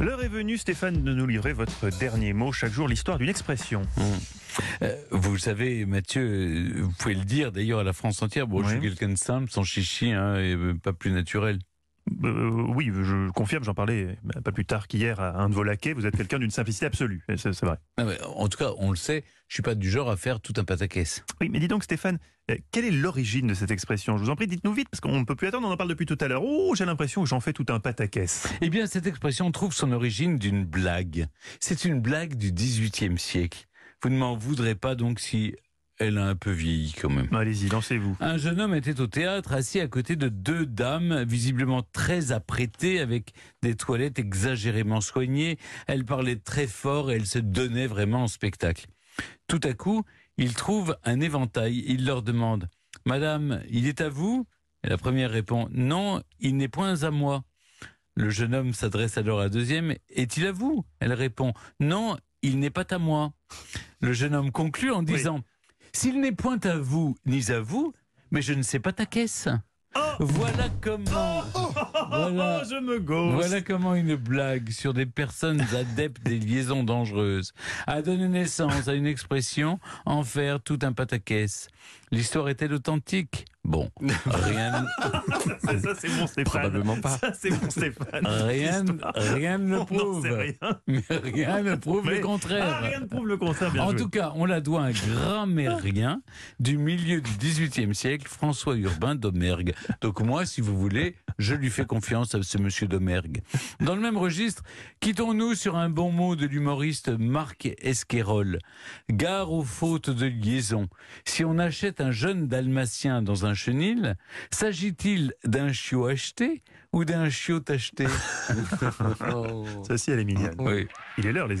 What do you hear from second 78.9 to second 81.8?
une expression en faire tout un pataquès.